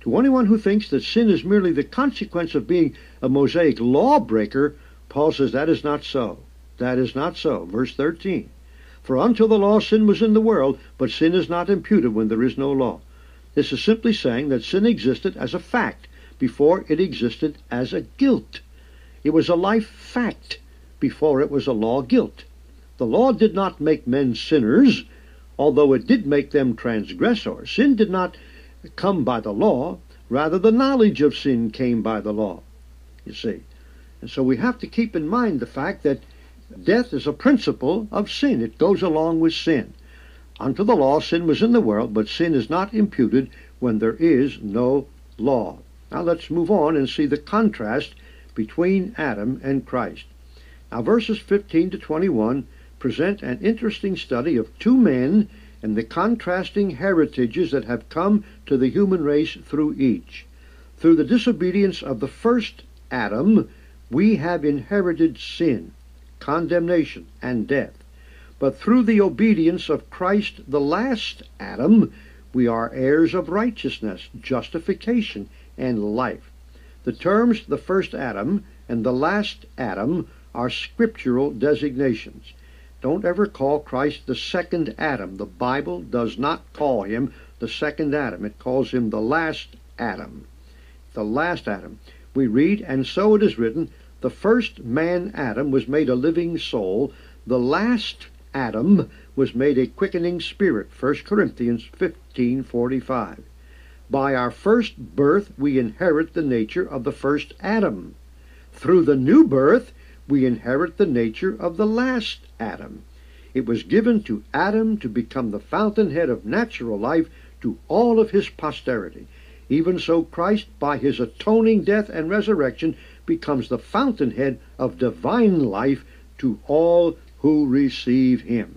To 0.00 0.16
anyone 0.16 0.46
who 0.46 0.58
thinks 0.58 0.90
that 0.90 1.04
sin 1.04 1.30
is 1.30 1.44
merely 1.44 1.70
the 1.70 1.84
consequence 1.84 2.56
of 2.56 2.66
being 2.66 2.96
a 3.22 3.28
Mosaic 3.28 3.78
lawbreaker, 3.78 4.74
Paul 5.08 5.30
says 5.30 5.52
that 5.52 5.68
is 5.68 5.84
not 5.84 6.02
so. 6.02 6.40
That 6.80 6.98
is 6.98 7.14
not 7.14 7.36
so. 7.36 7.66
Verse 7.66 7.94
13. 7.94 8.48
For 9.02 9.18
until 9.18 9.48
the 9.48 9.58
law 9.58 9.80
sin 9.80 10.06
was 10.06 10.22
in 10.22 10.32
the 10.32 10.40
world, 10.40 10.78
but 10.96 11.10
sin 11.10 11.34
is 11.34 11.48
not 11.48 11.68
imputed 11.68 12.14
when 12.14 12.28
there 12.28 12.42
is 12.42 12.56
no 12.56 12.72
law. 12.72 13.00
This 13.54 13.70
is 13.70 13.84
simply 13.84 14.14
saying 14.14 14.48
that 14.48 14.64
sin 14.64 14.86
existed 14.86 15.36
as 15.36 15.52
a 15.52 15.58
fact 15.58 16.08
before 16.38 16.86
it 16.88 16.98
existed 16.98 17.58
as 17.70 17.92
a 17.92 18.06
guilt. 18.16 18.60
It 19.22 19.30
was 19.30 19.50
a 19.50 19.54
life 19.54 19.88
fact 19.88 20.58
before 20.98 21.42
it 21.42 21.50
was 21.50 21.66
a 21.66 21.74
law 21.74 22.00
guilt. 22.00 22.44
The 22.96 23.06
law 23.06 23.32
did 23.32 23.54
not 23.54 23.80
make 23.80 24.06
men 24.06 24.34
sinners, 24.34 25.04
although 25.58 25.92
it 25.92 26.06
did 26.06 26.26
make 26.26 26.50
them 26.50 26.76
transgressors. 26.76 27.70
Sin 27.70 27.94
did 27.94 28.08
not 28.08 28.38
come 28.96 29.22
by 29.22 29.40
the 29.40 29.52
law, 29.52 29.98
rather 30.30 30.58
the 30.58 30.72
knowledge 30.72 31.20
of 31.20 31.36
sin 31.36 31.70
came 31.70 32.00
by 32.00 32.22
the 32.22 32.32
law, 32.32 32.62
you 33.26 33.34
see. 33.34 33.64
And 34.22 34.30
so 34.30 34.42
we 34.42 34.56
have 34.56 34.78
to 34.78 34.86
keep 34.86 35.14
in 35.14 35.28
mind 35.28 35.60
the 35.60 35.66
fact 35.66 36.02
that 36.04 36.20
death 36.84 37.12
is 37.12 37.26
a 37.26 37.32
principle 37.32 38.06
of 38.12 38.30
sin. 38.30 38.62
It 38.62 38.78
goes 38.78 39.02
along 39.02 39.40
with 39.40 39.54
sin. 39.54 39.94
Unto 40.58 40.84
the 40.84 40.94
law 40.94 41.20
sin 41.20 41.46
was 41.46 41.62
in 41.62 41.72
the 41.72 41.80
world, 41.80 42.12
but 42.12 42.28
sin 42.28 42.54
is 42.54 42.68
not 42.68 42.92
imputed 42.92 43.48
when 43.78 43.98
there 43.98 44.16
is 44.16 44.60
no 44.60 45.06
law. 45.38 45.78
Now 46.12 46.22
let's 46.22 46.50
move 46.50 46.70
on 46.70 46.96
and 46.96 47.08
see 47.08 47.26
the 47.26 47.38
contrast 47.38 48.14
between 48.54 49.14
Adam 49.16 49.60
and 49.62 49.86
Christ. 49.86 50.26
Now 50.92 51.02
verses 51.02 51.38
15 51.38 51.90
to 51.90 51.98
21 51.98 52.66
present 52.98 53.42
an 53.42 53.58
interesting 53.60 54.16
study 54.16 54.56
of 54.56 54.76
two 54.78 54.96
men 54.96 55.48
and 55.82 55.96
the 55.96 56.04
contrasting 56.04 56.90
heritages 56.90 57.70
that 57.70 57.84
have 57.84 58.08
come 58.08 58.44
to 58.66 58.76
the 58.76 58.90
human 58.90 59.24
race 59.24 59.56
through 59.64 59.94
each. 59.94 60.46
Through 60.98 61.16
the 61.16 61.24
disobedience 61.24 62.02
of 62.02 62.20
the 62.20 62.28
first 62.28 62.82
Adam, 63.10 63.70
we 64.10 64.36
have 64.36 64.64
inherited 64.64 65.38
sin, 65.38 65.92
condemnation, 66.40 67.26
and 67.40 67.68
death. 67.68 68.02
But 68.58 68.76
through 68.76 69.04
the 69.04 69.20
obedience 69.20 69.88
of 69.88 70.10
Christ, 70.10 70.60
the 70.68 70.80
last 70.80 71.42
Adam, 71.60 72.12
we 72.52 72.66
are 72.66 72.92
heirs 72.92 73.32
of 73.32 73.48
righteousness, 73.48 74.28
justification, 74.40 75.48
and 75.78 76.16
life. 76.16 76.50
The 77.04 77.12
terms 77.12 77.66
the 77.66 77.78
first 77.78 78.12
Adam 78.12 78.64
and 78.88 79.04
the 79.04 79.12
last 79.12 79.64
Adam 79.78 80.28
are 80.54 80.68
scriptural 80.68 81.52
designations. 81.52 82.52
Don't 83.00 83.24
ever 83.24 83.46
call 83.46 83.80
Christ 83.80 84.26
the 84.26 84.34
second 84.34 84.94
Adam. 84.98 85.36
The 85.36 85.46
Bible 85.46 86.02
does 86.02 86.36
not 86.36 86.70
call 86.74 87.04
him 87.04 87.32
the 87.60 87.68
second 87.68 88.14
Adam. 88.14 88.44
It 88.44 88.58
calls 88.58 88.90
him 88.90 89.08
the 89.08 89.20
last 89.20 89.68
Adam. 89.98 90.46
The 91.14 91.24
last 91.24 91.68
Adam. 91.68 91.98
We 92.34 92.46
read, 92.46 92.82
And 92.82 93.06
so 93.06 93.34
it 93.36 93.42
is 93.42 93.58
written, 93.58 93.90
the 94.20 94.30
first 94.30 94.84
man 94.84 95.30
Adam 95.34 95.70
was 95.70 95.88
made 95.88 96.08
a 96.08 96.14
living 96.14 96.58
soul. 96.58 97.12
The 97.46 97.58
last 97.58 98.26
Adam 98.52 99.08
was 99.34 99.54
made 99.54 99.78
a 99.78 99.86
quickening 99.86 100.40
spirit. 100.40 100.88
1 100.98 101.24
Corinthians 101.24 101.84
15:45. 101.96 103.38
By 104.10 104.34
our 104.34 104.50
first 104.50 104.98
birth 105.16 105.52
we 105.56 105.78
inherit 105.78 106.34
the 106.34 106.42
nature 106.42 106.84
of 106.84 107.04
the 107.04 107.12
first 107.12 107.54
Adam. 107.60 108.14
Through 108.72 109.02
the 109.02 109.16
new 109.16 109.46
birth 109.46 109.92
we 110.28 110.44
inherit 110.44 110.96
the 110.96 111.06
nature 111.06 111.56
of 111.58 111.76
the 111.76 111.86
last 111.86 112.40
Adam. 112.58 113.02
It 113.54 113.66
was 113.66 113.82
given 113.82 114.22
to 114.24 114.42
Adam 114.52 114.96
to 114.98 115.08
become 115.08 115.50
the 115.50 115.58
fountainhead 115.58 116.28
of 116.28 116.44
natural 116.44 116.98
life 116.98 117.28
to 117.62 117.78
all 117.88 118.20
of 118.20 118.30
his 118.30 118.48
posterity. 118.48 119.26
Even 119.68 119.98
so, 119.98 120.24
Christ, 120.24 120.66
by 120.80 120.98
his 120.98 121.20
atoning 121.20 121.84
death 121.84 122.08
and 122.08 122.28
resurrection, 122.28 122.96
becomes 123.30 123.68
the 123.68 123.78
fountainhead 123.78 124.58
of 124.76 124.98
divine 124.98 125.60
life 125.60 126.04
to 126.36 126.58
all 126.66 127.16
who 127.38 127.64
receive 127.64 128.40
him. 128.40 128.76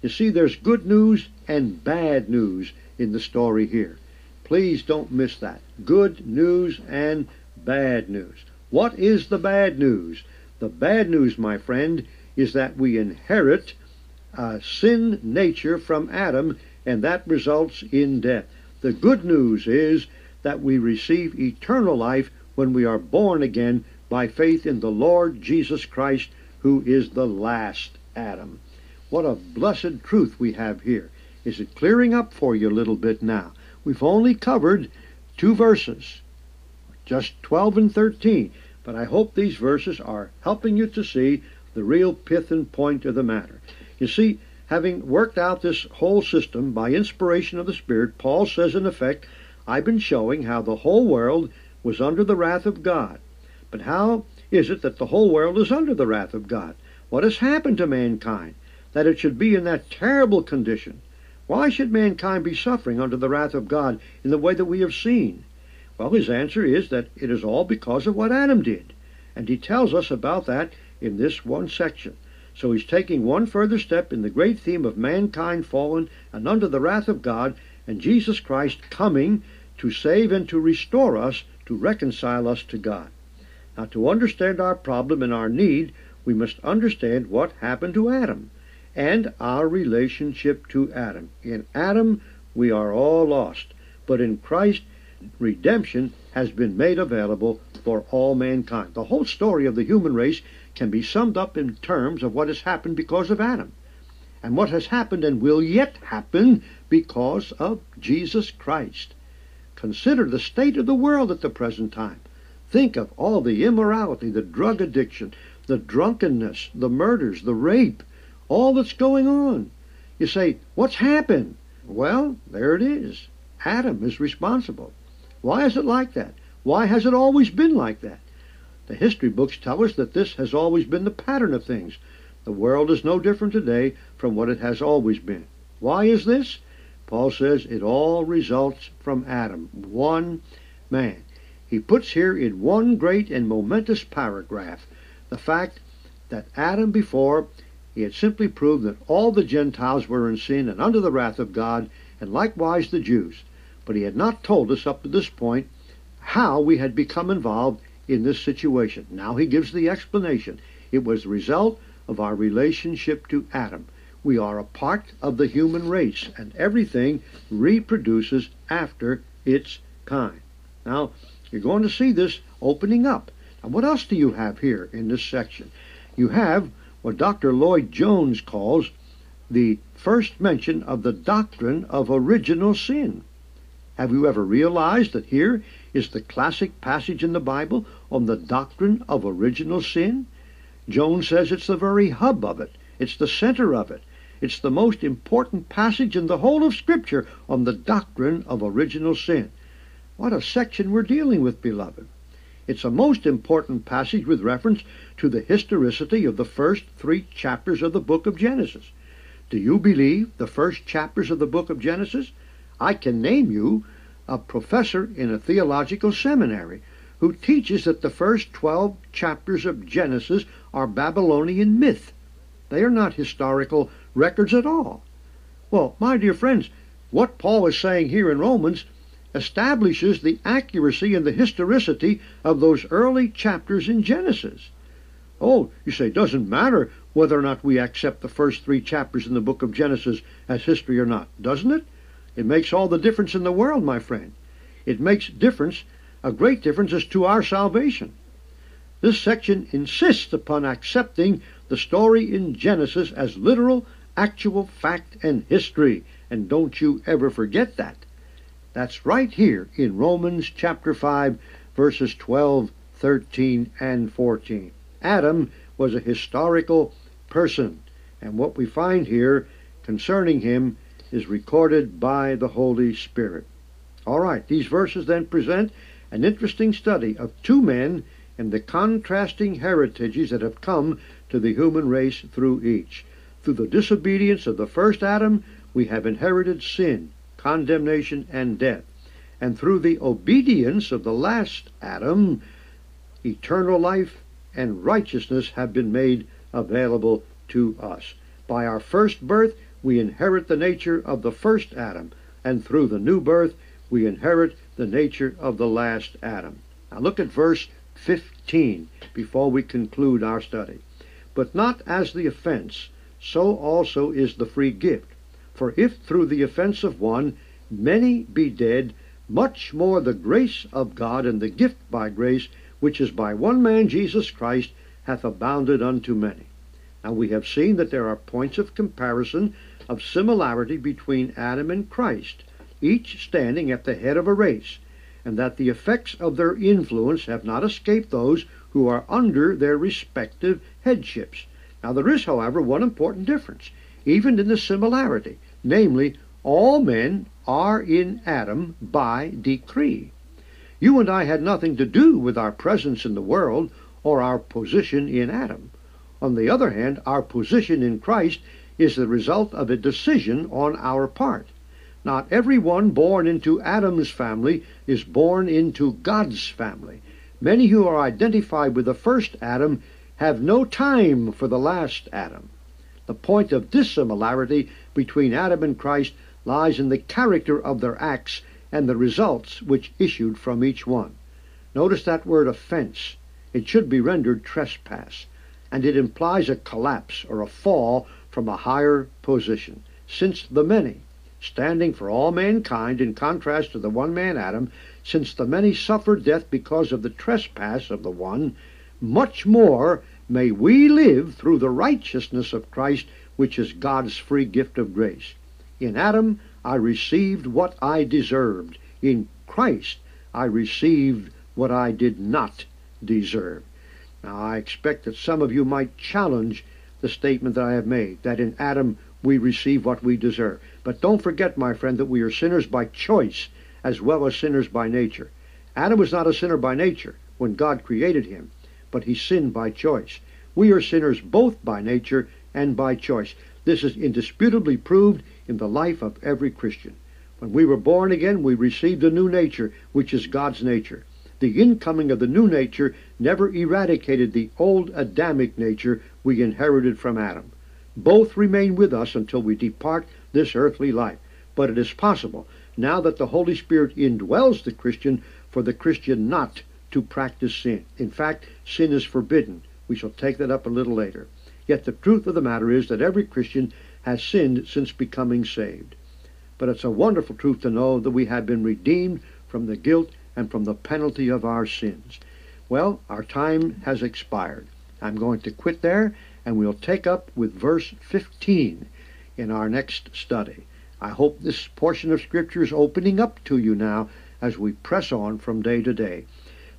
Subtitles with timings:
[0.00, 3.98] You see, there's good news and bad news in the story here.
[4.44, 5.60] Please don't miss that.
[5.84, 8.38] Good news and bad news.
[8.70, 10.24] What is the bad news?
[10.58, 13.74] The bad news, my friend, is that we inherit
[14.32, 18.46] a sin nature from Adam, and that results in death.
[18.80, 20.06] The good news is
[20.42, 25.40] that we receive eternal life when we are born again by faith in the Lord
[25.40, 26.30] Jesus Christ,
[26.60, 28.60] who is the last Adam.
[29.10, 31.10] What a blessed truth we have here.
[31.44, 33.52] Is it clearing up for you a little bit now?
[33.84, 34.90] We've only covered
[35.36, 36.20] two verses,
[37.04, 38.52] just 12 and 13.
[38.84, 41.42] But I hope these verses are helping you to see
[41.74, 43.60] the real pith and point of the matter.
[43.98, 48.74] You see, having worked out this whole system by inspiration of the Spirit, Paul says
[48.74, 49.26] in effect,
[49.66, 51.50] I've been showing how the whole world
[51.82, 53.18] was under the wrath of God.
[53.70, 56.74] But how is it that the whole world is under the wrath of God?
[57.08, 58.54] What has happened to mankind
[58.92, 61.00] that it should be in that terrible condition?
[61.46, 64.80] Why should mankind be suffering under the wrath of God in the way that we
[64.80, 65.44] have seen?
[65.98, 68.92] Well, his answer is that it is all because of what Adam did.
[69.36, 72.16] And he tells us about that in this one section.
[72.54, 76.68] So he's taking one further step in the great theme of mankind fallen and under
[76.68, 77.54] the wrath of God,
[77.86, 79.42] and Jesus Christ coming
[79.78, 83.08] to save and to restore us, to reconcile us to God.
[83.76, 85.92] Now, to understand our problem and our need,
[86.24, 88.50] we must understand what happened to Adam
[88.94, 91.30] and our relationship to Adam.
[91.42, 92.20] In Adam,
[92.54, 93.74] we are all lost,
[94.06, 94.82] but in Christ,
[95.38, 98.94] redemption has been made available for all mankind.
[98.94, 100.42] The whole story of the human race
[100.74, 103.72] can be summed up in terms of what has happened because of Adam,
[104.42, 109.14] and what has happened and will yet happen because of Jesus Christ.
[109.82, 112.20] Consider the state of the world at the present time.
[112.70, 115.34] Think of all the immorality, the drug addiction,
[115.66, 118.04] the drunkenness, the murders, the rape,
[118.46, 119.72] all that's going on.
[120.20, 121.56] You say, what's happened?
[121.84, 123.26] Well, there it is.
[123.64, 124.92] Adam is responsible.
[125.40, 126.34] Why is it like that?
[126.62, 128.20] Why has it always been like that?
[128.86, 131.98] The history books tell us that this has always been the pattern of things.
[132.44, 135.48] The world is no different today from what it has always been.
[135.80, 136.60] Why is this?
[137.12, 140.40] Paul says it all results from Adam, one
[140.88, 141.24] man.
[141.68, 144.86] He puts here in one great and momentous paragraph
[145.28, 145.80] the fact
[146.30, 147.48] that Adam before
[147.94, 151.38] he had simply proved that all the Gentiles were in sin and under the wrath
[151.38, 153.42] of God, and likewise the Jews.
[153.84, 155.66] But he had not told us up to this point
[156.18, 159.06] how we had become involved in this situation.
[159.10, 160.60] Now he gives the explanation.
[160.90, 161.78] It was the result
[162.08, 163.84] of our relationship to Adam.
[164.24, 170.40] We are a part of the human race, and everything reproduces after its kind.
[170.86, 171.10] Now,
[171.50, 173.32] you're going to see this opening up.
[173.62, 175.72] Now, what else do you have here in this section?
[176.14, 176.70] You have
[177.02, 177.52] what Dr.
[177.52, 178.90] Lloyd Jones calls
[179.50, 183.24] the first mention of the doctrine of original sin.
[183.96, 188.36] Have you ever realized that here is the classic passage in the Bible on the
[188.36, 190.26] doctrine of original sin?
[190.88, 192.72] Jones says it's the very hub of it.
[193.00, 194.02] It's the center of it.
[194.42, 199.14] It's the most important passage in the whole of Scripture on the doctrine of original
[199.14, 199.52] sin.
[200.16, 202.08] What a section we're dealing with, beloved.
[202.66, 204.82] It's a most important passage with reference
[205.18, 208.90] to the historicity of the first three chapters of the book of Genesis.
[209.48, 212.32] Do you believe the first chapters of the book of Genesis?
[212.80, 213.84] I can name you
[214.26, 216.82] a professor in a theological seminary
[217.20, 222.12] who teaches that the first 12 chapters of Genesis are Babylonian myth.
[222.70, 225.02] They are not historical records at all.
[225.70, 226.68] Well, my dear friends,
[227.10, 228.84] what Paul is saying here in Romans
[229.34, 234.70] establishes the accuracy and the historicity of those early chapters in Genesis.
[235.40, 239.26] Oh, you say, it doesn't matter whether or not we accept the first three chapters
[239.26, 241.84] in the book of Genesis as history or not, doesn't it?
[242.36, 244.32] It makes all the difference in the world, my friend.
[244.86, 245.84] It makes difference,
[246.22, 248.14] a great difference as to our salvation.
[249.00, 253.84] This section insists upon accepting the story in Genesis as literal,
[254.16, 256.04] actual fact and history.
[256.30, 257.96] And don't you ever forget that.
[258.72, 261.38] That's right here in Romans chapter 5,
[261.76, 264.72] verses 12, 13, and 14.
[265.02, 266.94] Adam was a historical
[267.28, 267.80] person,
[268.20, 269.46] and what we find here
[269.82, 270.76] concerning him
[271.10, 273.46] is recorded by the Holy Spirit.
[274.06, 275.72] All right, these verses then present
[276.10, 278.04] an interesting study of two men
[278.38, 280.98] and the contrasting heritages that have come
[281.28, 283.04] to the human race through each.
[283.42, 285.42] Through the disobedience of the first Adam,
[285.74, 288.84] we have inherited sin, condemnation, and death.
[289.40, 292.40] And through the obedience of the last Adam,
[293.24, 294.22] eternal life
[294.54, 298.14] and righteousness have been made available to us.
[298.46, 302.12] By our first birth, we inherit the nature of the first Adam,
[302.44, 303.54] and through the new birth,
[303.90, 306.60] we inherit the nature of the last Adam.
[306.92, 310.78] Now look at verse 15 before we conclude our study.
[311.34, 312.88] But not as the offense,
[313.24, 315.06] so also is the free gift.
[315.54, 317.36] For if through the offense of one
[317.70, 318.92] many be dead,
[319.28, 322.48] much more the grace of God and the gift by grace,
[322.80, 324.72] which is by one man Jesus Christ,
[325.04, 326.46] hath abounded unto many.
[327.04, 329.54] Now we have seen that there are points of comparison
[329.88, 332.42] of similarity between Adam and Christ,
[332.80, 334.80] each standing at the head of a race,
[335.24, 339.78] and that the effects of their influence have not escaped those who are under their
[339.78, 341.46] respective headships.
[341.82, 343.70] Now there is, however, one important difference,
[344.04, 350.12] even in the similarity, namely, all men are in Adam by decree.
[350.78, 353.70] You and I had nothing to do with our presence in the world
[354.02, 355.70] or our position in Adam.
[356.20, 358.40] On the other hand, our position in Christ
[358.78, 361.48] is the result of a decision on our part.
[362.04, 367.02] Not every one born into Adam's family is born into God's family.
[367.40, 369.82] Many who are identified with the first Adam
[370.16, 372.50] have no time for the last Adam.
[373.06, 376.12] The point of dissimilarity between Adam and Christ
[376.44, 381.14] lies in the character of their acts and the results which issued from each one.
[381.74, 383.16] Notice that word offense.
[383.52, 385.26] It should be rendered trespass,
[385.70, 391.00] and it implies a collapse or a fall from a higher position, since the many,
[391.40, 394.70] standing for all mankind in contrast to the one man Adam,
[395.04, 398.54] since the many suffered death because of the trespass of the one,
[399.02, 404.78] much more may we live through the righteousness of Christ, which is God's free gift
[404.78, 405.34] of grace.
[405.80, 408.78] In Adam I received what I deserved.
[409.02, 409.98] In Christ
[410.32, 412.64] I received what I did not
[413.04, 413.64] deserve.
[414.22, 416.64] Now I expect that some of you might challenge
[417.00, 420.60] the statement that I have made, that in Adam we receive what we deserve.
[420.84, 423.48] But don't forget, my friend, that we are sinners by choice
[423.82, 425.30] as well as sinners by nature.
[425.74, 428.50] Adam was not a sinner by nature when God created him,
[428.92, 430.20] but he sinned by choice.
[430.54, 433.34] We are sinners both by nature and by choice.
[433.64, 436.94] This is indisputably proved in the life of every Christian.
[437.40, 441.04] When we were born again, we received a new nature, which is God's nature.
[441.40, 447.18] The incoming of the new nature never eradicated the old Adamic nature we inherited from
[447.18, 447.50] Adam.
[447.96, 451.18] Both remain with us until we depart this earthly life.
[451.54, 456.28] But it is possible, now that the Holy Spirit indwells the Christian, for the Christian
[456.28, 457.84] not to practice sin.
[457.98, 459.62] In fact, sin is forbidden.
[459.88, 461.26] We shall take that up a little later.
[461.66, 465.94] Yet the truth of the matter is that every Christian has sinned since becoming saved.
[466.58, 470.10] But it's a wonderful truth to know that we have been redeemed from the guilt
[470.36, 472.20] and from the penalty of our sins.
[472.68, 474.66] Well, our time has expired.
[475.00, 478.86] I'm going to quit there, and we'll take up with verse 15
[479.36, 480.66] in our next study.
[481.00, 484.08] I hope this portion of Scripture is opening up to you now
[484.40, 486.26] as we press on from day to day.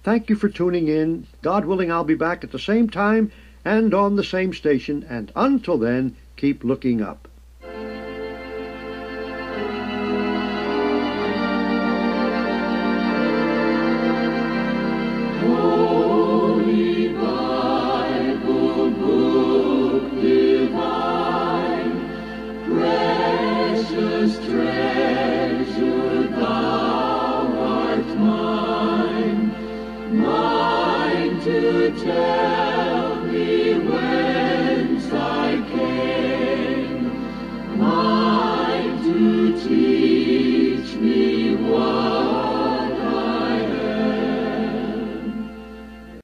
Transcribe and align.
Thank 0.03 0.29
you 0.29 0.35
for 0.35 0.49
tuning 0.49 0.89
in. 0.89 1.27
God 1.41 1.65
willing, 1.65 1.91
I'll 1.91 2.03
be 2.03 2.15
back 2.15 2.43
at 2.43 2.51
the 2.51 2.59
same 2.59 2.89
time 2.89 3.31
and 3.63 3.93
on 3.93 4.17
the 4.17 4.23
same 4.23 4.53
station, 4.53 5.05
and 5.09 5.31
until 5.35 5.77
then, 5.77 6.15
keep 6.35 6.65
looking 6.65 7.01
up. 7.01 7.29